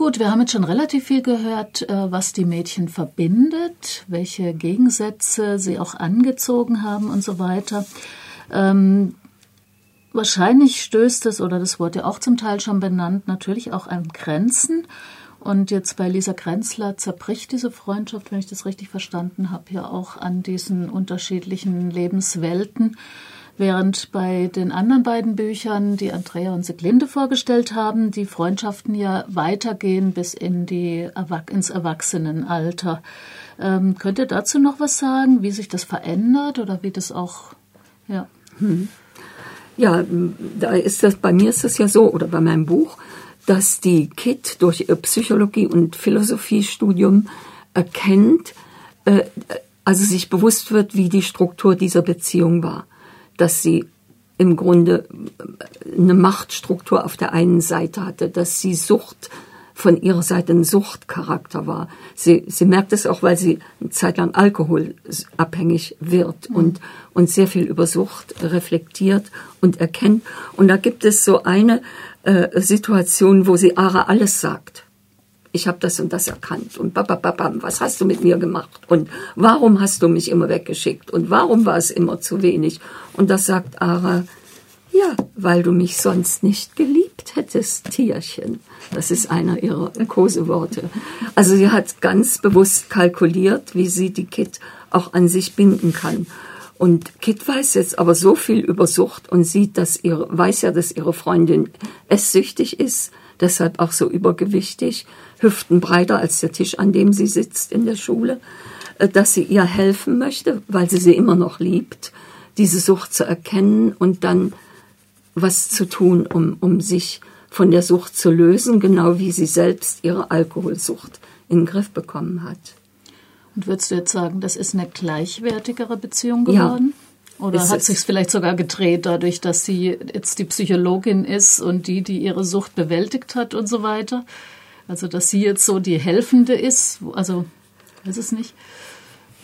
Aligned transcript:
Gut, 0.00 0.18
wir 0.18 0.30
haben 0.30 0.40
jetzt 0.40 0.52
schon 0.52 0.64
relativ 0.64 1.04
viel 1.04 1.20
gehört, 1.20 1.82
äh, 1.82 2.10
was 2.10 2.32
die 2.32 2.46
Mädchen 2.46 2.88
verbindet, 2.88 4.06
welche 4.08 4.54
Gegensätze 4.54 5.58
sie 5.58 5.78
auch 5.78 5.94
angezogen 5.94 6.82
haben 6.82 7.10
und 7.10 7.22
so 7.22 7.38
weiter. 7.38 7.84
Ähm, 8.50 9.16
wahrscheinlich 10.14 10.80
stößt 10.80 11.26
es, 11.26 11.42
oder 11.42 11.58
das 11.58 11.78
wurde 11.78 11.98
ja 11.98 12.04
auch 12.06 12.18
zum 12.18 12.38
Teil 12.38 12.60
schon 12.60 12.80
benannt, 12.80 13.28
natürlich 13.28 13.74
auch 13.74 13.88
an 13.88 14.08
Grenzen. 14.08 14.86
Und 15.38 15.70
jetzt 15.70 15.98
bei 15.98 16.08
Lisa 16.08 16.32
Grenzler 16.32 16.96
zerbricht 16.96 17.52
diese 17.52 17.70
Freundschaft, 17.70 18.32
wenn 18.32 18.38
ich 18.38 18.46
das 18.46 18.64
richtig 18.64 18.88
verstanden 18.88 19.50
habe, 19.50 19.64
ja 19.70 19.84
auch 19.84 20.16
an 20.16 20.42
diesen 20.42 20.88
unterschiedlichen 20.88 21.90
Lebenswelten. 21.90 22.96
Während 23.58 24.10
bei 24.10 24.50
den 24.54 24.72
anderen 24.72 25.02
beiden 25.02 25.36
Büchern, 25.36 25.96
die 25.96 26.12
Andrea 26.12 26.54
und 26.54 26.64
Siglinde 26.64 27.06
vorgestellt 27.06 27.74
haben, 27.74 28.10
die 28.10 28.24
Freundschaften 28.24 28.94
ja 28.94 29.24
weitergehen 29.28 30.12
bis 30.12 30.34
in 30.34 30.64
die, 30.64 31.08
ins 31.50 31.70
Erwachsenenalter. 31.70 33.02
Ähm, 33.58 33.96
könnt 33.98 34.18
ihr 34.18 34.26
dazu 34.26 34.58
noch 34.58 34.80
was 34.80 34.98
sagen, 34.98 35.42
wie 35.42 35.50
sich 35.50 35.68
das 35.68 35.84
verändert 35.84 36.58
oder 36.58 36.82
wie 36.82 36.90
das 36.90 37.12
auch, 37.12 37.52
ja. 38.08 38.26
Hm. 38.58 38.88
Ja, 39.76 40.04
da 40.58 40.70
ist 40.72 41.02
das, 41.02 41.16
bei 41.16 41.32
mir 41.32 41.50
ist 41.50 41.64
das 41.64 41.78
ja 41.78 41.88
so, 41.88 42.10
oder 42.12 42.26
bei 42.26 42.40
meinem 42.40 42.66
Buch, 42.66 42.98
dass 43.46 43.80
die 43.80 44.08
Kit 44.08 44.56
durch 44.60 44.86
ihr 44.88 44.96
Psychologie- 44.96 45.66
und 45.66 45.96
Philosophiestudium 45.96 47.28
erkennt, 47.74 48.54
äh, 49.04 49.22
also 49.84 50.04
sich 50.04 50.30
bewusst 50.30 50.72
wird, 50.72 50.94
wie 50.94 51.08
die 51.08 51.22
Struktur 51.22 51.74
dieser 51.74 52.02
Beziehung 52.02 52.62
war 52.62 52.86
dass 53.40 53.62
sie 53.62 53.86
im 54.38 54.56
Grunde 54.56 55.06
eine 55.96 56.14
Machtstruktur 56.14 57.04
auf 57.04 57.16
der 57.16 57.32
einen 57.32 57.60
Seite 57.60 58.06
hatte, 58.06 58.28
dass 58.28 58.60
sie 58.60 58.74
Sucht 58.74 59.30
von 59.74 60.00
ihrer 60.00 60.22
Seite 60.22 60.52
ein 60.52 60.64
Suchtcharakter 60.64 61.66
war. 61.66 61.88
Sie, 62.14 62.44
sie 62.46 62.66
merkt 62.66 62.92
es 62.92 63.06
auch, 63.06 63.22
weil 63.22 63.36
sie 63.36 63.58
eine 63.80 63.90
Zeit 63.90 64.18
lang 64.18 64.34
alkoholabhängig 64.34 65.96
wird 66.00 66.50
mhm. 66.50 66.56
und, 66.56 66.80
und 67.14 67.30
sehr 67.30 67.46
viel 67.46 67.64
über 67.64 67.86
Sucht 67.86 68.34
reflektiert 68.42 69.30
und 69.60 69.80
erkennt. 69.80 70.22
Und 70.56 70.68
da 70.68 70.76
gibt 70.76 71.04
es 71.04 71.24
so 71.24 71.42
eine 71.42 71.82
äh, 72.22 72.60
Situation, 72.60 73.46
wo 73.46 73.56
sie 73.56 73.76
Ara 73.76 74.02
alles 74.02 74.40
sagt 74.40 74.84
ich 75.52 75.66
habe 75.66 75.78
das 75.80 75.98
und 76.00 76.12
das 76.12 76.28
erkannt 76.28 76.78
und 76.78 76.94
babababam, 76.94 77.62
was 77.62 77.80
hast 77.80 78.00
du 78.00 78.04
mit 78.04 78.22
mir 78.22 78.38
gemacht 78.38 78.80
und 78.88 79.08
warum 79.34 79.80
hast 79.80 80.02
du 80.02 80.08
mich 80.08 80.30
immer 80.30 80.48
weggeschickt 80.48 81.10
und 81.10 81.30
warum 81.30 81.66
war 81.66 81.76
es 81.76 81.90
immer 81.90 82.20
zu 82.20 82.42
wenig? 82.42 82.80
Und 83.14 83.30
das 83.30 83.46
sagt 83.46 83.82
Ara, 83.82 84.24
ja, 84.92 85.16
weil 85.36 85.62
du 85.62 85.72
mich 85.72 85.96
sonst 85.96 86.42
nicht 86.42 86.76
geliebt 86.76 87.36
hättest, 87.36 87.90
Tierchen. 87.90 88.60
Das 88.92 89.10
ist 89.10 89.30
einer 89.30 89.62
ihrer 89.62 89.90
Koseworte. 90.08 90.90
Also 91.34 91.54
sie 91.54 91.70
hat 91.70 92.00
ganz 92.00 92.38
bewusst 92.38 92.90
kalkuliert, 92.90 93.74
wie 93.74 93.88
sie 93.88 94.10
die 94.10 94.26
Kit 94.26 94.58
auch 94.90 95.12
an 95.12 95.28
sich 95.28 95.54
binden 95.54 95.92
kann. 95.92 96.26
Und 96.76 97.20
Kit 97.20 97.46
weiß 97.46 97.74
jetzt 97.74 97.98
aber 97.98 98.14
so 98.14 98.34
viel 98.34 98.60
über 98.60 98.86
Sucht 98.86 99.30
und 99.30 99.44
sieht, 99.44 99.76
dass 99.76 100.02
ihre, 100.02 100.26
weiß 100.30 100.62
ja, 100.62 100.72
dass 100.72 100.90
ihre 100.90 101.12
Freundin 101.12 101.70
esssüchtig 102.08 102.80
ist, 102.80 103.12
deshalb 103.40 103.78
auch 103.78 103.92
so 103.92 104.08
übergewichtig, 104.08 105.06
Hüften 105.38 105.80
breiter 105.80 106.18
als 106.18 106.40
der 106.40 106.52
Tisch, 106.52 106.78
an 106.78 106.92
dem 106.92 107.12
sie 107.12 107.26
sitzt 107.26 107.72
in 107.72 107.86
der 107.86 107.96
Schule, 107.96 108.40
äh, 108.98 109.08
dass 109.08 109.34
sie 109.34 109.42
ihr 109.42 109.64
helfen 109.64 110.18
möchte, 110.18 110.62
weil 110.68 110.88
sie 110.88 110.98
sie 110.98 111.14
immer 111.14 111.36
noch 111.36 111.60
liebt, 111.60 112.12
diese 112.58 112.80
Sucht 112.80 113.14
zu 113.14 113.24
erkennen 113.24 113.92
und 113.98 114.24
dann 114.24 114.52
was 115.34 115.68
zu 115.68 115.88
tun, 115.88 116.26
um, 116.26 116.56
um 116.60 116.80
sich 116.80 117.20
von 117.50 117.70
der 117.70 117.82
Sucht 117.82 118.16
zu 118.16 118.30
lösen, 118.30 118.80
genau 118.80 119.18
wie 119.18 119.32
sie 119.32 119.46
selbst 119.46 120.00
ihre 120.02 120.30
Alkoholsucht 120.30 121.20
in 121.48 121.60
den 121.60 121.66
Griff 121.66 121.90
bekommen 121.90 122.44
hat. 122.44 122.58
Und 123.56 123.66
würdest 123.66 123.90
du 123.90 123.96
jetzt 123.96 124.12
sagen, 124.12 124.40
das 124.40 124.56
ist 124.56 124.74
eine 124.74 124.88
gleichwertigere 124.88 125.96
Beziehung 125.96 126.44
geworden? 126.44 126.94
Oder 127.40 127.68
hat 127.68 127.82
sich 127.82 127.98
vielleicht 128.00 128.30
sogar 128.30 128.54
gedreht, 128.54 129.06
dadurch, 129.06 129.40
dass 129.40 129.64
sie 129.64 129.98
jetzt 130.12 130.38
die 130.38 130.44
Psychologin 130.44 131.24
ist 131.24 131.60
und 131.60 131.86
die, 131.86 132.02
die 132.02 132.18
ihre 132.18 132.44
Sucht 132.44 132.74
bewältigt 132.74 133.34
hat 133.34 133.54
und 133.54 133.68
so 133.68 133.82
weiter? 133.82 134.24
Also, 134.88 135.06
dass 135.06 135.28
sie 135.28 135.42
jetzt 135.42 135.64
so 135.64 135.78
die 135.78 135.98
Helfende 135.98 136.54
ist, 136.54 136.98
also, 137.14 137.44
weiß 138.04 138.16
es 138.16 138.32
nicht. 138.32 138.54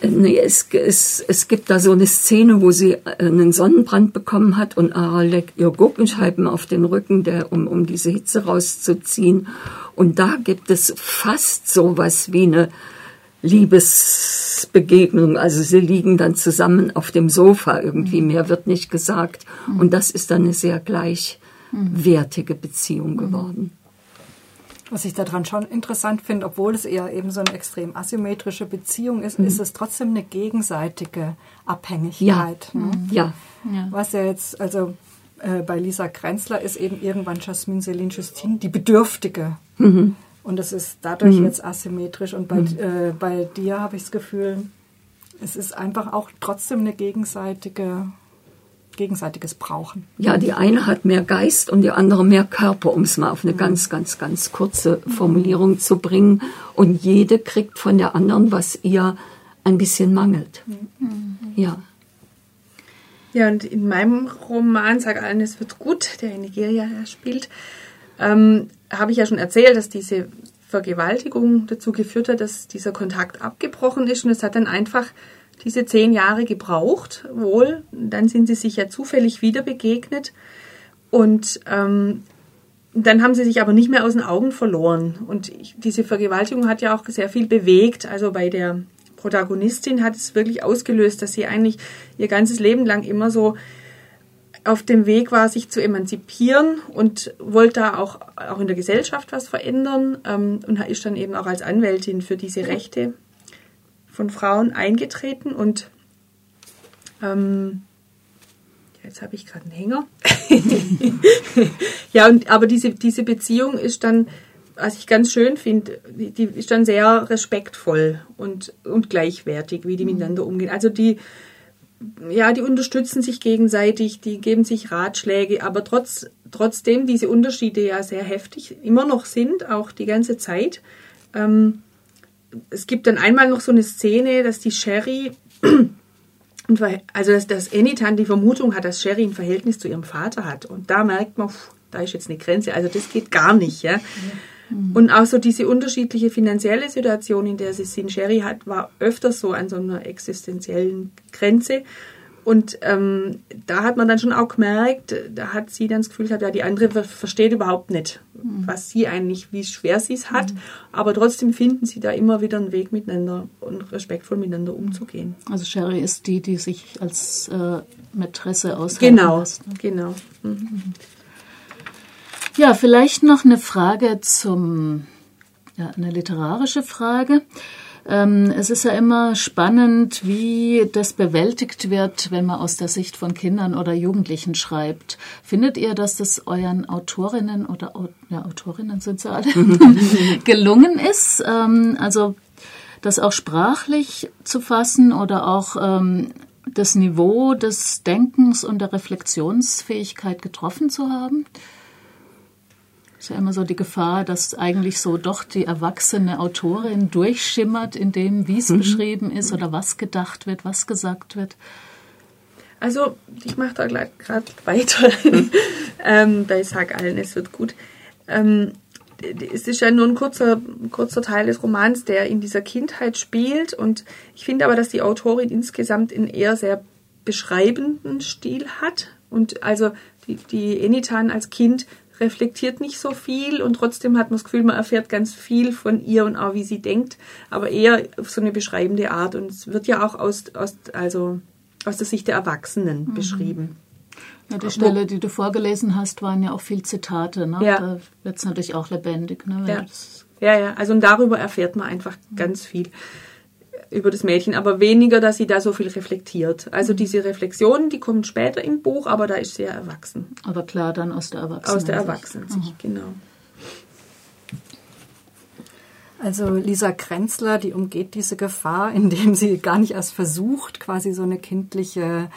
Nee, 0.01 0.37
es, 0.37 0.67
es, 0.71 1.23
es 1.27 1.47
gibt 1.47 1.71
da 1.71 1.79
so 1.79 1.91
eine 1.91 2.05
Szene, 2.05 2.61
wo 2.61 2.69
sie 2.69 2.97
einen 3.17 3.51
Sonnenbrand 3.51 4.13
bekommen 4.13 4.57
hat 4.57 4.77
und 4.77 4.93
Ara 4.93 5.23
legt 5.23 5.57
ihr 5.57 5.71
Gurkenscheiben 5.71 6.45
auf 6.45 6.67
den 6.67 6.85
Rücken, 6.85 7.23
der, 7.23 7.51
um, 7.51 7.65
um 7.67 7.87
diese 7.87 8.11
Hitze 8.11 8.45
rauszuziehen. 8.45 9.47
Und 9.95 10.19
da 10.19 10.37
gibt 10.43 10.69
es 10.69 10.93
fast 10.97 11.67
so 11.73 11.97
was 11.97 12.31
wie 12.31 12.43
eine 12.43 12.69
Liebesbegegnung. 14.67 15.37
Also 15.37 15.61
sie 15.61 15.79
liegen 15.79 16.17
dann 16.17 16.35
zusammen 16.35 16.95
auf 16.95 17.11
dem 17.11 17.29
Sofa 17.29 17.79
irgendwie, 17.79 18.21
mhm. 18.21 18.27
mehr 18.27 18.49
wird 18.49 18.67
nicht 18.67 18.89
gesagt. 18.89 19.45
Mhm. 19.67 19.79
Und 19.79 19.93
das 19.93 20.11
ist 20.11 20.31
dann 20.31 20.43
eine 20.43 20.53
sehr 20.53 20.79
gleichwertige 20.79 22.55
Beziehung 22.55 23.13
mhm. 23.13 23.17
geworden. 23.17 23.71
Was 24.89 25.03
ich 25.03 25.13
daran 25.13 25.43
schon 25.43 25.63
interessant 25.63 26.21
finde, 26.21 26.45
obwohl 26.45 26.73
es 26.73 26.85
eher 26.85 27.11
eben 27.11 27.29
so 27.29 27.41
eine 27.41 27.53
extrem 27.53 27.95
asymmetrische 27.95 28.65
Beziehung 28.65 29.21
ist, 29.21 29.37
mhm. 29.37 29.45
ist 29.45 29.59
es 29.59 29.73
trotzdem 29.73 30.09
eine 30.11 30.23
gegenseitige 30.23 31.35
Abhängigkeit. 31.65 32.71
Ja. 32.73 32.79
Ne? 32.79 32.91
Ja. 33.11 33.33
Was 33.91 34.13
ja 34.13 34.23
jetzt, 34.23 34.61
also 34.61 34.93
äh, 35.39 35.61
bei 35.61 35.77
Lisa 35.77 36.07
Grenzler 36.07 36.61
ist 36.61 36.77
eben 36.77 37.01
irgendwann 37.01 37.39
Jasmin 37.41 37.81
Celine 37.81 38.11
Justine 38.11 38.59
die 38.59 38.69
Bedürftige. 38.69 39.57
Mhm. 39.77 40.15
Und 40.47 40.55
das 40.55 40.71
ist 40.71 40.99
dadurch 41.01 41.39
mhm. 41.39 41.43
jetzt 41.43 41.61
asymmetrisch. 41.61 42.33
Und 42.33 42.47
bei, 42.47 42.61
mhm. 42.61 42.79
äh, 42.79 43.11
bei 43.11 43.49
dir 43.57 43.81
habe 43.81 43.97
ich 43.97 44.03
das 44.03 44.11
Gefühl, 44.11 44.63
es 45.43 45.57
ist 45.57 45.77
einfach 45.77 46.13
auch 46.13 46.29
trotzdem 46.39 46.79
eine 46.79 46.93
gegenseitige 46.93 48.07
gegenseitiges 48.95 49.55
Brauchen. 49.55 50.07
Ja, 50.17 50.37
die 50.37 50.53
eine 50.53 50.87
hat 50.87 51.03
mehr 51.03 51.21
Geist 51.21 51.69
und 51.69 51.81
die 51.81 51.91
andere 51.91 52.23
mehr 52.23 52.45
Körper, 52.45 52.93
um 52.93 53.03
es 53.03 53.17
mal 53.17 53.29
auf 53.29 53.43
eine 53.43 53.53
mhm. 53.53 53.57
ganz, 53.57 53.89
ganz, 53.89 54.17
ganz 54.19 54.53
kurze 54.53 55.01
Formulierung 55.05 55.79
zu 55.79 55.99
bringen. 55.99 56.41
Und 56.75 57.03
jede 57.03 57.39
kriegt 57.39 57.77
von 57.77 57.97
der 57.97 58.15
anderen, 58.15 58.49
was 58.49 58.79
ihr 58.83 59.17
ein 59.65 59.77
bisschen 59.77 60.13
mangelt. 60.13 60.63
Mhm. 60.65 61.37
Ja. 61.57 61.77
Ja, 63.33 63.49
und 63.49 63.65
in 63.65 63.89
meinem 63.89 64.29
Roman 64.49 65.01
Sag 65.01 65.21
allen, 65.21 65.41
es 65.41 65.59
wird 65.59 65.77
gut, 65.77 66.21
der 66.21 66.33
in 66.33 66.41
Nigeria 66.41 66.87
spielt, 67.05 67.49
ähm, 68.19 68.67
habe 68.91 69.11
ich 69.11 69.17
ja 69.17 69.25
schon 69.25 69.37
erzählt, 69.37 69.75
dass 69.75 69.89
diese 69.89 70.27
Vergewaltigung 70.67 71.67
dazu 71.67 71.91
geführt 71.91 72.29
hat, 72.29 72.41
dass 72.41 72.67
dieser 72.67 72.91
Kontakt 72.91 73.41
abgebrochen 73.41 74.07
ist 74.07 74.25
und 74.25 74.31
es 74.31 74.43
hat 74.43 74.55
dann 74.55 74.67
einfach 74.67 75.07
diese 75.63 75.85
zehn 75.85 76.13
Jahre 76.13 76.45
gebraucht, 76.45 77.25
wohl. 77.33 77.83
Dann 77.91 78.27
sind 78.27 78.47
sie 78.47 78.55
sich 78.55 78.75
ja 78.75 78.89
zufällig 78.89 79.41
wieder 79.41 79.61
begegnet. 79.61 80.33
Und 81.09 81.59
ähm, 81.69 82.23
dann 82.93 83.23
haben 83.23 83.33
sie 83.33 83.43
sich 83.43 83.61
aber 83.61 83.73
nicht 83.73 83.89
mehr 83.89 84.03
aus 84.05 84.13
den 84.13 84.21
Augen 84.21 84.51
verloren. 84.51 85.19
Und 85.27 85.49
ich, 85.49 85.75
diese 85.77 86.03
Vergewaltigung 86.03 86.67
hat 86.67 86.81
ja 86.81 86.95
auch 86.95 87.05
sehr 87.07 87.29
viel 87.29 87.47
bewegt. 87.47 88.05
Also 88.05 88.31
bei 88.31 88.49
der 88.49 88.83
Protagonistin 89.15 90.03
hat 90.03 90.15
es 90.15 90.35
wirklich 90.35 90.63
ausgelöst, 90.63 91.21
dass 91.21 91.33
sie 91.33 91.45
eigentlich 91.45 91.77
ihr 92.17 92.27
ganzes 92.27 92.59
Leben 92.59 92.85
lang 92.85 93.03
immer 93.03 93.31
so 93.31 93.55
auf 94.63 94.83
dem 94.83 95.05
Weg 95.05 95.31
war, 95.31 95.49
sich 95.49 95.69
zu 95.69 95.81
emanzipieren 95.81 96.79
und 96.89 97.33
wollte 97.39 97.81
da 97.81 97.97
auch, 97.97 98.19
auch 98.35 98.59
in 98.59 98.67
der 98.67 98.75
Gesellschaft 98.75 99.31
was 99.31 99.47
verändern 99.47 100.17
ähm, 100.25 100.59
und 100.67 100.79
ist 100.81 101.05
dann 101.05 101.15
eben 101.15 101.35
auch 101.35 101.45
als 101.45 101.61
Anwältin 101.61 102.21
für 102.21 102.37
diese 102.37 102.67
Rechte 102.67 103.13
von 104.11 104.29
Frauen 104.29 104.73
eingetreten 104.73 105.53
und 105.53 105.89
ähm, 107.21 107.83
jetzt 109.03 109.21
habe 109.21 109.35
ich 109.35 109.45
gerade 109.45 109.65
einen 109.65 109.73
Hänger. 109.73 110.07
ja, 112.13 112.27
und, 112.27 112.49
aber 112.49 112.67
diese, 112.67 112.91
diese 112.91 113.23
Beziehung 113.23 113.77
ist 113.77 114.03
dann, 114.03 114.27
was 114.75 114.97
ich 114.97 115.07
ganz 115.07 115.31
schön 115.31 115.57
finde, 115.57 115.99
die, 116.09 116.31
die, 116.31 116.43
ist 116.43 116.71
dann 116.71 116.85
sehr 116.85 117.29
respektvoll 117.29 118.21
und, 118.37 118.73
und 118.83 119.09
gleichwertig, 119.09 119.85
wie 119.85 119.95
die 119.95 120.05
mhm. 120.05 120.11
miteinander 120.11 120.45
umgehen. 120.45 120.69
Also 120.69 120.89
die, 120.89 121.17
ja, 122.29 122.53
die 122.53 122.61
unterstützen 122.61 123.21
sich 123.21 123.39
gegenseitig, 123.39 124.21
die 124.21 124.39
geben 124.39 124.63
sich 124.63 124.91
Ratschläge, 124.91 125.63
aber 125.63 125.83
trotz, 125.83 126.29
trotzdem 126.51 127.07
diese 127.07 127.29
Unterschiede 127.29 127.81
ja 127.81 128.03
sehr 128.03 128.23
heftig 128.23 128.77
immer 128.83 129.05
noch 129.05 129.25
sind, 129.25 129.69
auch 129.69 129.91
die 129.91 130.05
ganze 130.05 130.37
Zeit. 130.37 130.81
Ähm, 131.33 131.81
es 132.69 132.87
gibt 132.87 133.07
dann 133.07 133.17
einmal 133.17 133.49
noch 133.49 133.61
so 133.61 133.71
eine 133.71 133.83
Szene, 133.83 134.43
dass 134.43 134.59
die 134.59 134.71
Sherry, 134.71 135.31
also 137.13 137.31
dass, 137.31 137.47
dass 137.47 137.67
Enitan 137.73 138.15
die 138.15 138.25
Vermutung 138.25 138.75
hat, 138.75 138.85
dass 138.85 139.01
Sherry 139.01 139.23
ein 139.23 139.33
Verhältnis 139.33 139.79
zu 139.79 139.87
ihrem 139.87 140.03
Vater 140.03 140.45
hat. 140.45 140.65
Und 140.65 140.89
da 140.89 141.03
merkt 141.03 141.37
man, 141.37 141.49
pff, 141.49 141.71
da 141.91 142.01
ist 142.01 142.13
jetzt 142.13 142.29
eine 142.29 142.37
Grenze, 142.37 142.73
also 142.73 142.89
das 142.89 143.09
geht 143.09 143.31
gar 143.31 143.53
nicht. 143.53 143.81
Ja. 143.83 143.99
Mhm. 144.69 144.91
Und 144.95 145.09
auch 145.11 145.25
so 145.25 145.37
diese 145.37 145.67
unterschiedliche 145.67 146.29
finanzielle 146.29 146.89
Situation, 146.89 147.45
in 147.45 147.57
der 147.57 147.73
sie 147.73 147.85
sind. 147.85 148.11
Sherry 148.11 148.39
hat, 148.39 148.67
war 148.67 148.89
öfters 148.99 149.39
so 149.39 149.53
an 149.53 149.69
so 149.69 149.77
einer 149.77 150.05
existenziellen 150.05 151.11
Grenze. 151.31 151.83
Und 152.47 152.79
ähm, 152.81 153.39
da 153.65 153.83
hat 153.83 153.97
man 153.97 154.07
dann 154.07 154.19
schon 154.19 154.31
auch 154.31 154.47
gemerkt, 154.47 155.13
da 155.35 155.47
hat 155.47 155.69
sie 155.69 155.89
dann 155.89 155.99
das 155.99 156.07
Gefühl 156.07 156.27
gehabt, 156.27 156.41
ja, 156.41 156.49
die 156.49 156.63
andere 156.63 157.03
versteht 157.03 157.51
überhaupt 157.51 157.91
nicht, 157.91 158.21
mhm. 158.41 158.63
was 158.65 158.89
sie 158.89 159.05
eigentlich, 159.05 159.51
wie 159.51 159.65
schwer 159.65 159.99
sie 159.99 160.13
es 160.13 160.31
hat. 160.31 160.53
Mhm. 160.53 160.59
Aber 160.93 161.13
trotzdem 161.13 161.51
finden 161.51 161.85
sie 161.85 161.99
da 161.99 162.11
immer 162.11 162.39
wieder 162.39 162.57
einen 162.57 162.71
Weg 162.71 162.93
miteinander 162.93 163.49
und 163.59 163.91
respektvoll 163.91 164.37
miteinander 164.37 164.73
umzugehen. 164.73 165.35
Also 165.51 165.65
Sherry 165.65 165.99
ist 165.99 166.25
die, 166.25 166.39
die 166.39 166.55
sich 166.55 167.01
als 167.01 167.49
äh, 167.49 167.81
Mätresse 168.13 168.77
aushalten 168.77 169.17
Genau, 169.17 169.39
lässt, 169.39 169.67
ne? 169.67 169.73
genau. 169.77 170.15
Mhm. 170.43 170.93
Ja, 172.57 172.73
vielleicht 172.73 173.21
noch 173.21 173.45
eine 173.45 173.59
Frage 173.59 174.19
zum, 174.19 175.05
ja, 175.75 175.91
eine 175.95 176.09
literarische 176.09 176.81
Frage. 176.81 177.43
Ähm, 178.07 178.51
es 178.57 178.71
ist 178.71 178.83
ja 178.83 178.93
immer 178.93 179.35
spannend, 179.35 180.25
wie 180.25 180.89
das 180.91 181.13
bewältigt 181.13 181.91
wird, 181.91 182.31
wenn 182.31 182.47
man 182.47 182.59
aus 182.59 182.75
der 182.75 182.87
Sicht 182.87 183.15
von 183.15 183.35
Kindern 183.35 183.75
oder 183.75 183.93
Jugendlichen 183.93 184.55
schreibt. 184.55 185.19
Findet 185.43 185.77
ihr, 185.77 185.93
dass 185.93 186.15
das 186.15 186.47
euren 186.47 186.89
Autorinnen 186.89 187.67
oder 187.67 187.93
ja, 188.29 188.43
Autorinnen 188.43 189.01
sind 189.01 189.19
sie 189.19 189.29
alle 189.29 189.53
gelungen 190.43 190.97
ist? 190.97 191.43
Ähm, 191.45 191.95
also 191.99 192.35
das 193.01 193.19
auch 193.19 193.33
sprachlich 193.33 194.31
zu 194.43 194.61
fassen 194.61 195.13
oder 195.13 195.47
auch 195.47 195.75
ähm, 195.79 196.31
das 196.65 196.95
Niveau 196.95 197.53
des 197.53 198.01
Denkens 198.01 198.63
und 198.63 198.79
der 198.79 198.93
Reflexionsfähigkeit 198.93 200.41
getroffen 200.41 200.89
zu 200.89 201.11
haben? 201.11 201.45
Ist 203.27 203.31
ja 203.31 203.37
immer 203.39 203.51
so 203.51 203.65
die 203.65 203.75
Gefahr, 203.75 204.23
dass 204.23 204.53
eigentlich 204.53 205.01
so 205.01 205.17
doch 205.17 205.43
die 205.43 205.65
erwachsene 205.65 206.39
Autorin 206.39 207.11
durchschimmert 207.11 207.97
in 207.97 208.13
dem, 208.13 208.47
wie 208.47 208.59
es 208.59 208.69
mhm. 208.69 208.77
beschrieben 208.77 209.31
ist 209.31 209.51
oder 209.51 209.73
was 209.73 209.97
gedacht 209.97 210.47
wird, 210.47 210.63
was 210.63 210.87
gesagt 210.87 211.35
wird. 211.35 211.57
Also, 212.79 213.17
ich 213.43 213.57
mache 213.57 213.73
da 213.73 213.87
gerade 213.87 214.45
weiter 214.63 215.09
ähm, 216.05 216.45
bei 216.47 216.63
Sag 216.63 216.95
allen, 216.95 217.17
es 217.17 217.35
wird 217.35 217.51
gut. 217.51 217.75
Ähm, 218.29 218.71
es 219.51 219.67
ist 219.67 219.81
ja 219.81 219.91
nur 219.91 220.07
ein 220.07 220.15
kurzer, 220.15 220.61
kurzer 220.91 221.21
Teil 221.21 221.47
des 221.47 221.61
Romans, 221.61 222.05
der 222.05 222.27
in 222.27 222.39
dieser 222.39 222.61
Kindheit 222.61 223.17
spielt. 223.17 223.73
Und 223.73 224.05
ich 224.35 224.45
finde 224.45 224.63
aber, 224.63 224.77
dass 224.77 224.87
die 224.87 225.01
Autorin 225.01 225.49
insgesamt 225.49 226.13
einen 226.13 226.27
eher 226.27 226.55
sehr 226.55 226.81
beschreibenden 227.25 228.21
Stil 228.21 228.67
hat. 228.79 229.09
Und 229.29 229.63
also 229.63 229.91
die, 230.27 230.35
die 230.35 230.79
Enitan 230.79 231.29
als 231.29 231.49
Kind 231.49 231.87
reflektiert 232.19 232.79
nicht 232.79 232.99
so 232.99 233.11
viel 233.11 233.61
und 233.61 233.73
trotzdem 233.73 234.17
hat 234.17 234.29
man 234.29 234.37
das 234.37 234.43
Gefühl, 234.43 234.63
man 234.63 234.75
erfährt 234.75 235.09
ganz 235.09 235.33
viel 235.33 235.71
von 235.71 236.03
ihr 236.03 236.25
und 236.25 236.35
auch 236.35 236.53
wie 236.53 236.63
sie 236.63 236.81
denkt, 236.81 237.17
aber 237.49 237.69
eher 237.69 238.03
auf 238.17 238.29
so 238.29 238.41
eine 238.41 238.51
beschreibende 238.51 239.11
Art 239.11 239.35
und 239.35 239.51
es 239.51 239.67
wird 239.67 239.87
ja 239.87 240.05
auch 240.05 240.15
aus, 240.15 240.45
aus, 240.55 240.75
also 240.93 241.39
aus 241.85 241.97
der 241.97 242.05
Sicht 242.05 242.27
der 242.27 242.35
Erwachsenen 242.35 243.05
mhm. 243.05 243.13
beschrieben. 243.13 243.75
Ja, 244.49 244.57
die 244.57 244.71
Stelle, 244.71 245.05
die 245.05 245.19
du 245.19 245.29
vorgelesen 245.29 245.95
hast, 245.95 246.21
waren 246.21 246.41
ja 246.41 246.51
auch 246.51 246.61
viel 246.61 246.81
Zitate. 246.81 247.47
Ne? 247.47 247.59
Ja. 247.61 247.79
Da 247.79 247.99
wird 248.23 248.37
es 248.37 248.45
natürlich 248.45 248.75
auch 248.75 248.89
lebendig. 248.89 249.45
Ne? 249.45 249.65
Ja. 249.67 249.85
ja, 250.39 250.59
ja, 250.59 250.73
also 250.75 250.93
und 250.93 251.01
darüber 251.01 251.37
erfährt 251.37 251.75
man 251.75 251.87
einfach 251.87 252.17
mhm. 252.29 252.35
ganz 252.35 252.65
viel 252.65 252.89
über 253.89 254.11
das 254.11 254.23
Mädchen, 254.23 254.55
aber 254.55 254.79
weniger, 254.79 255.19
dass 255.19 255.37
sie 255.37 255.47
da 255.47 255.61
so 255.61 255.73
viel 255.73 255.87
reflektiert. 255.87 256.71
Also 256.71 256.93
mhm. 256.93 256.97
diese 256.97 257.23
Reflexion, 257.23 257.89
die 257.89 257.99
kommt 257.99 258.27
später 258.27 258.63
im 258.63 258.81
Buch, 258.81 259.07
aber 259.07 259.27
da 259.27 259.35
ist 259.35 259.55
sie 259.55 259.63
ja 259.63 259.71
erwachsen. 259.71 260.35
Aber 260.45 260.63
klar, 260.63 260.93
dann 260.93 261.11
aus 261.11 261.29
der 261.29 261.41
Erwachsenen. 261.41 261.77
Aus 261.77 261.85
der 261.85 261.95
Erwachsenensicht, 261.95 262.83
mhm. 262.83 262.93
genau. 262.93 263.13
Also 266.19 266.49
Lisa 266.55 266.91
Krenzler, 266.91 267.59
die 267.59 267.73
umgeht 267.73 268.15
diese 268.15 268.37
Gefahr, 268.37 268.91
indem 268.91 269.35
sie 269.35 269.57
gar 269.59 269.77
nicht 269.77 269.91
erst 269.91 270.13
versucht, 270.13 270.79
quasi 270.79 271.13
so 271.13 271.23
eine 271.23 271.37
kindliche 271.37 272.29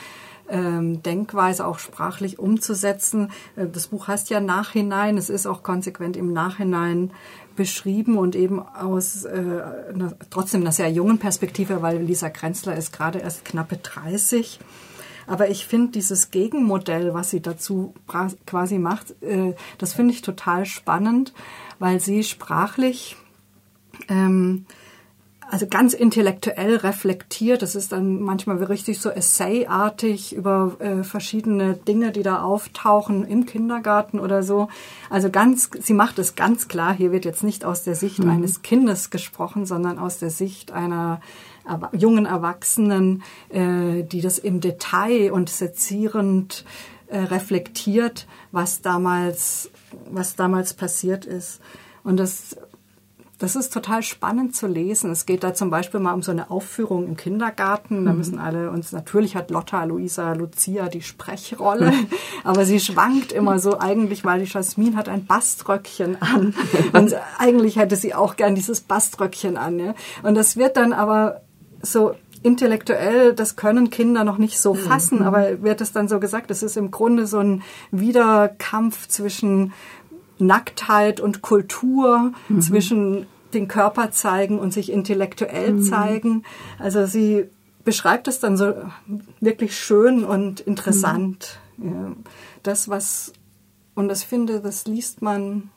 ähm, 0.50 1.02
Denkweise 1.02 1.66
auch 1.66 1.78
sprachlich 1.78 2.38
umzusetzen. 2.38 3.30
Äh, 3.56 3.66
das 3.66 3.88
Buch 3.88 4.08
heißt 4.08 4.30
ja 4.30 4.40
Nachhinein. 4.40 5.16
Es 5.16 5.30
ist 5.30 5.46
auch 5.46 5.62
konsequent 5.62 6.16
im 6.16 6.32
Nachhinein 6.32 7.12
beschrieben 7.56 8.16
und 8.16 8.36
eben 8.36 8.60
aus 8.60 9.24
äh, 9.24 9.62
einer, 9.92 10.14
trotzdem 10.30 10.62
einer 10.62 10.72
sehr 10.72 10.90
jungen 10.90 11.18
Perspektive, 11.18 11.82
weil 11.82 11.98
Lisa 11.98 12.30
Krenzler 12.30 12.76
ist 12.76 12.92
gerade 12.92 13.18
erst 13.18 13.44
knappe 13.44 13.76
30. 13.76 14.60
Aber 15.26 15.48
ich 15.48 15.66
finde 15.66 15.92
dieses 15.92 16.30
Gegenmodell, 16.30 17.14
was 17.14 17.30
sie 17.30 17.40
dazu 17.40 17.94
quasi 18.46 18.78
macht, 18.78 19.22
äh, 19.22 19.54
das 19.78 19.92
finde 19.92 20.12
ich 20.14 20.22
total 20.22 20.66
spannend, 20.66 21.32
weil 21.78 22.00
sie 22.00 22.24
sprachlich 22.24 23.16
ähm, 24.08 24.66
also 25.50 25.66
ganz 25.66 25.94
intellektuell 25.94 26.76
reflektiert. 26.76 27.62
Das 27.62 27.74
ist 27.74 27.92
dann 27.92 28.20
manchmal 28.20 28.62
richtig 28.62 29.00
so 29.00 29.10
essayartig 29.10 30.34
über 30.34 30.76
äh, 30.78 31.02
verschiedene 31.02 31.74
Dinge, 31.74 32.12
die 32.12 32.22
da 32.22 32.42
auftauchen 32.42 33.24
im 33.24 33.46
Kindergarten 33.46 34.20
oder 34.20 34.42
so. 34.42 34.68
Also 35.10 35.28
ganz, 35.30 35.70
sie 35.80 35.92
macht 35.92 36.18
es 36.20 36.36
ganz 36.36 36.68
klar. 36.68 36.94
Hier 36.94 37.10
wird 37.10 37.24
jetzt 37.24 37.42
nicht 37.42 37.64
aus 37.64 37.82
der 37.82 37.96
Sicht 37.96 38.20
mhm. 38.20 38.30
eines 38.30 38.62
Kindes 38.62 39.10
gesprochen, 39.10 39.66
sondern 39.66 39.98
aus 39.98 40.18
der 40.18 40.30
Sicht 40.30 40.70
einer 40.72 41.20
jungen 41.92 42.26
Erwachsenen, 42.26 43.22
äh, 43.48 44.02
die 44.02 44.20
das 44.20 44.38
im 44.38 44.60
Detail 44.60 45.32
und 45.32 45.50
sezierend 45.50 46.64
äh, 47.08 47.18
reflektiert, 47.18 48.26
was 48.52 48.82
damals, 48.82 49.70
was 50.10 50.36
damals 50.36 50.74
passiert 50.74 51.24
ist. 51.24 51.60
Und 52.02 52.16
das 52.18 52.56
das 53.40 53.56
ist 53.56 53.72
total 53.72 54.02
spannend 54.02 54.54
zu 54.54 54.66
lesen. 54.66 55.10
Es 55.10 55.24
geht 55.24 55.42
da 55.42 55.54
zum 55.54 55.70
Beispiel 55.70 55.98
mal 55.98 56.12
um 56.12 56.22
so 56.22 56.30
eine 56.30 56.50
Aufführung 56.50 57.06
im 57.06 57.16
Kindergarten. 57.16 58.04
Da 58.04 58.12
mhm. 58.12 58.18
müssen 58.18 58.38
alle 58.38 58.70
uns, 58.70 58.92
natürlich 58.92 59.34
hat 59.34 59.50
Lotta, 59.50 59.82
Luisa, 59.84 60.34
Lucia 60.34 60.88
die 60.88 61.00
Sprechrolle, 61.00 61.90
aber 62.44 62.66
sie 62.66 62.78
schwankt 62.78 63.32
immer 63.32 63.58
so 63.58 63.78
eigentlich, 63.78 64.26
weil 64.26 64.44
die 64.44 64.50
Jasmin 64.50 64.94
hat 64.94 65.08
ein 65.08 65.24
Baströckchen 65.24 66.20
an. 66.20 66.54
Und 66.92 67.16
eigentlich 67.38 67.76
hätte 67.76 67.96
sie 67.96 68.14
auch 68.14 68.36
gern 68.36 68.54
dieses 68.54 68.82
Baströckchen 68.82 69.56
an. 69.56 69.78
Ja? 69.78 69.94
Und 70.22 70.34
das 70.34 70.58
wird 70.58 70.76
dann 70.76 70.92
aber 70.92 71.40
so 71.80 72.14
intellektuell, 72.42 73.34
das 73.34 73.56
können 73.56 73.88
Kinder 73.90 74.24
noch 74.24 74.38
nicht 74.38 74.58
so 74.60 74.74
fassen, 74.74 75.20
mhm. 75.20 75.24
aber 75.24 75.62
wird 75.62 75.80
es 75.80 75.92
dann 75.92 76.08
so 76.08 76.20
gesagt, 76.20 76.50
es 76.50 76.62
ist 76.62 76.76
im 76.76 76.90
Grunde 76.90 77.26
so 77.26 77.38
ein 77.38 77.62
Wiederkampf 77.90 79.08
zwischen 79.08 79.72
Nacktheit 80.40 81.20
und 81.20 81.42
Kultur, 81.42 82.32
mhm. 82.48 82.60
zwischen 82.60 83.26
den 83.54 83.68
Körper 83.68 84.10
zeigen 84.10 84.58
und 84.58 84.72
sich 84.72 84.92
intellektuell 84.92 85.74
mhm. 85.74 85.82
zeigen. 85.82 86.42
Also 86.78 87.06
sie 87.06 87.46
beschreibt 87.84 88.28
es 88.28 88.40
dann 88.40 88.56
so 88.56 88.74
wirklich 89.40 89.76
schön 89.76 90.24
und 90.24 90.60
interessant. 90.60 91.58
Mhm. 91.76 91.92
Ja. 91.92 92.12
Das, 92.62 92.88
was, 92.88 93.32
und 93.94 94.08
das 94.08 94.22
finde, 94.22 94.60
das 94.60 94.86
liest 94.86 95.22
man 95.22 95.70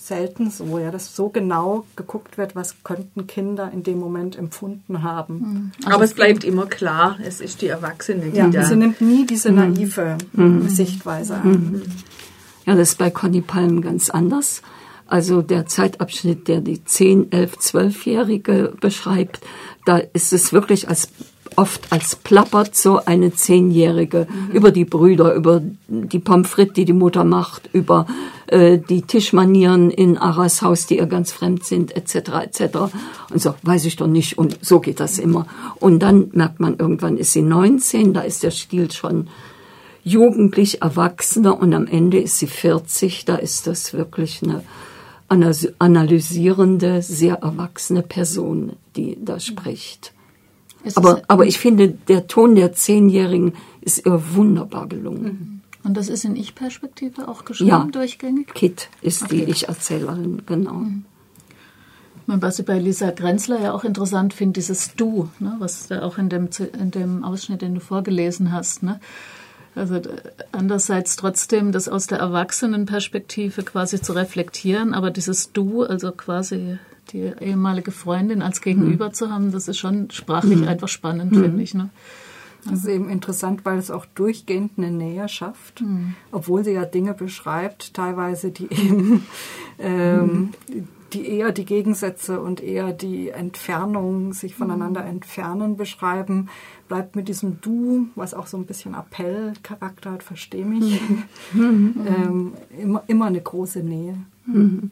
selten 0.00 0.50
so, 0.50 0.78
ja, 0.78 0.92
dass 0.92 1.16
so 1.16 1.28
genau 1.28 1.84
geguckt 1.96 2.38
wird, 2.38 2.54
was 2.54 2.84
könnten 2.84 3.26
Kinder 3.26 3.70
in 3.72 3.82
dem 3.82 3.98
Moment 3.98 4.38
empfunden 4.38 5.02
haben. 5.02 5.34
Mhm. 5.34 5.72
Also 5.84 5.96
Aber 5.96 6.04
es 6.04 6.14
bleibt 6.14 6.44
immer 6.44 6.66
klar, 6.66 7.18
es 7.22 7.40
ist 7.40 7.62
die 7.62 7.66
Erwachsene, 7.66 8.30
die 8.30 8.38
ja, 8.38 8.48
da... 8.48 8.64
Sie 8.64 8.76
nimmt 8.76 9.00
nie 9.00 9.26
diese 9.26 9.50
mhm. 9.50 9.56
naive 9.56 10.16
mhm. 10.32 10.68
Sichtweise 10.68 11.34
an. 11.34 11.82
Ja, 12.68 12.74
das 12.74 12.90
ist 12.90 12.98
bei 12.98 13.08
Conny 13.08 13.40
Palm 13.40 13.80
ganz 13.80 14.10
anders. 14.10 14.60
Also 15.06 15.40
der 15.40 15.64
Zeitabschnitt, 15.64 16.48
der 16.48 16.60
die 16.60 16.84
10, 16.84 17.32
11, 17.32 17.56
12-Jährige 17.56 18.74
beschreibt, 18.78 19.40
da 19.86 19.96
ist 19.96 20.34
es 20.34 20.52
wirklich 20.52 20.86
als 20.86 21.08
oft 21.56 21.90
als 21.90 22.14
plappert 22.14 22.76
so 22.76 23.00
eine 23.02 23.32
Zehnjährige 23.32 24.26
mhm. 24.30 24.54
über 24.54 24.70
die 24.70 24.84
Brüder, 24.84 25.32
über 25.32 25.62
die 25.88 26.18
Pommes 26.18 26.50
frites, 26.50 26.74
die 26.74 26.84
die 26.84 26.92
Mutter 26.92 27.24
macht, 27.24 27.70
über 27.72 28.06
äh, 28.48 28.76
die 28.76 29.00
Tischmanieren 29.00 29.90
in 29.90 30.18
Aras 30.18 30.60
Haus, 30.60 30.86
die 30.86 30.98
ihr 30.98 31.06
ganz 31.06 31.32
fremd 31.32 31.64
sind, 31.64 31.96
etc., 31.96 32.16
etc. 32.44 32.76
Und 33.30 33.40
so, 33.40 33.54
weiß 33.62 33.86
ich 33.86 33.96
doch 33.96 34.06
nicht. 34.06 34.36
Und 34.36 34.58
so 34.60 34.78
geht 34.80 35.00
das 35.00 35.18
immer. 35.18 35.46
Und 35.76 36.00
dann 36.00 36.28
merkt 36.32 36.60
man, 36.60 36.76
irgendwann 36.76 37.16
ist 37.16 37.32
sie 37.32 37.40
19, 37.40 38.12
da 38.12 38.20
ist 38.20 38.42
der 38.42 38.50
Stil 38.50 38.92
schon 38.92 39.28
jugendlich 40.08 40.82
Erwachsener 40.82 41.58
und 41.58 41.74
am 41.74 41.86
Ende 41.86 42.20
ist 42.20 42.38
sie 42.38 42.46
40, 42.46 43.24
da 43.24 43.36
ist 43.36 43.66
das 43.66 43.92
wirklich 43.92 44.42
eine 44.42 44.62
analysierende, 45.78 47.02
sehr 47.02 47.36
erwachsene 47.36 48.02
Person, 48.02 48.72
die 48.96 49.18
da 49.22 49.38
spricht. 49.38 50.12
Aber, 50.94 51.22
aber 51.28 51.46
ich 51.46 51.58
finde, 51.58 51.90
der 51.90 52.26
Ton 52.26 52.54
der 52.54 52.72
Zehnjährigen 52.72 53.52
ist 53.80 54.06
ihr 54.06 54.22
wunderbar 54.34 54.86
gelungen. 54.86 55.24
Mhm. 55.24 55.58
Und 55.84 55.96
das 55.96 56.08
ist 56.08 56.24
in 56.24 56.36
Ich-Perspektive 56.36 57.28
auch 57.28 57.44
geschrieben, 57.44 57.70
ja, 57.70 57.88
durchgängig? 57.90 58.52
Kit 58.54 58.88
ist 59.00 59.22
okay. 59.22 59.44
die 59.44 59.50
Ich-Erzählerin, 59.50 60.42
genau. 60.46 60.74
Mhm. 60.74 61.04
Was 62.26 62.58
ich 62.58 62.66
bei 62.66 62.78
Lisa 62.78 63.10
Grenzler 63.10 63.58
ja 63.60 63.72
auch 63.72 63.84
interessant 63.84 64.34
finde, 64.34 64.60
dieses 64.60 64.94
Du, 64.96 65.30
ne, 65.38 65.56
was 65.60 65.86
da 65.86 66.02
auch 66.02 66.18
in 66.18 66.28
dem, 66.28 66.50
in 66.78 66.90
dem 66.90 67.24
Ausschnitt, 67.24 67.62
den 67.62 67.74
du 67.74 67.80
vorgelesen 67.80 68.52
hast, 68.52 68.82
ne, 68.82 69.00
also 69.74 70.00
andererseits 70.52 71.16
trotzdem 71.16 71.72
das 71.72 71.88
aus 71.88 72.06
der 72.06 72.18
Erwachsenenperspektive 72.18 73.62
quasi 73.62 74.00
zu 74.00 74.12
reflektieren, 74.12 74.94
aber 74.94 75.10
dieses 75.10 75.52
Du, 75.52 75.82
also 75.82 76.12
quasi 76.12 76.78
die 77.12 77.32
ehemalige 77.40 77.90
Freundin 77.90 78.42
als 78.42 78.60
Gegenüber 78.60 79.08
mhm. 79.08 79.14
zu 79.14 79.30
haben, 79.30 79.52
das 79.52 79.68
ist 79.68 79.78
schon 79.78 80.10
sprachlich 80.10 80.60
mhm. 80.60 80.68
einfach 80.68 80.88
spannend, 80.88 81.32
mhm. 81.32 81.42
finde 81.42 81.62
ich. 81.62 81.74
Ne? 81.74 81.90
Das 82.64 82.80
ist 82.80 82.88
eben 82.88 83.08
interessant, 83.08 83.64
weil 83.64 83.78
es 83.78 83.90
auch 83.90 84.04
durchgehend 84.04 84.72
eine 84.76 84.90
Nähe 84.90 85.28
schafft, 85.28 85.80
mhm. 85.80 86.14
obwohl 86.32 86.64
sie 86.64 86.72
ja 86.72 86.84
Dinge 86.84 87.14
beschreibt, 87.14 87.94
teilweise 87.94 88.50
die 88.50 88.64
eben 88.70 89.26
ähm, 89.78 90.50
die 91.12 91.26
eher 91.26 91.52
die 91.52 91.64
Gegensätze 91.64 92.40
und 92.40 92.62
eher 92.62 92.92
die 92.92 93.30
Entfernung, 93.30 94.32
sich 94.32 94.54
voneinander 94.54 95.02
mhm. 95.02 95.08
entfernen 95.08 95.76
beschreiben, 95.76 96.48
bleibt 96.88 97.16
mit 97.16 97.28
diesem 97.28 97.60
Du, 97.60 98.08
was 98.14 98.34
auch 98.34 98.46
so 98.46 98.56
ein 98.56 98.66
bisschen 98.66 98.94
Appellcharakter 98.94 100.12
hat, 100.12 100.22
versteh 100.22 100.64
mich, 100.64 101.00
mhm. 101.52 101.94
ähm, 102.06 102.52
immer, 102.78 103.02
immer 103.06 103.26
eine 103.26 103.40
große 103.40 103.80
Nähe. 103.80 104.16
Mhm. 104.46 104.90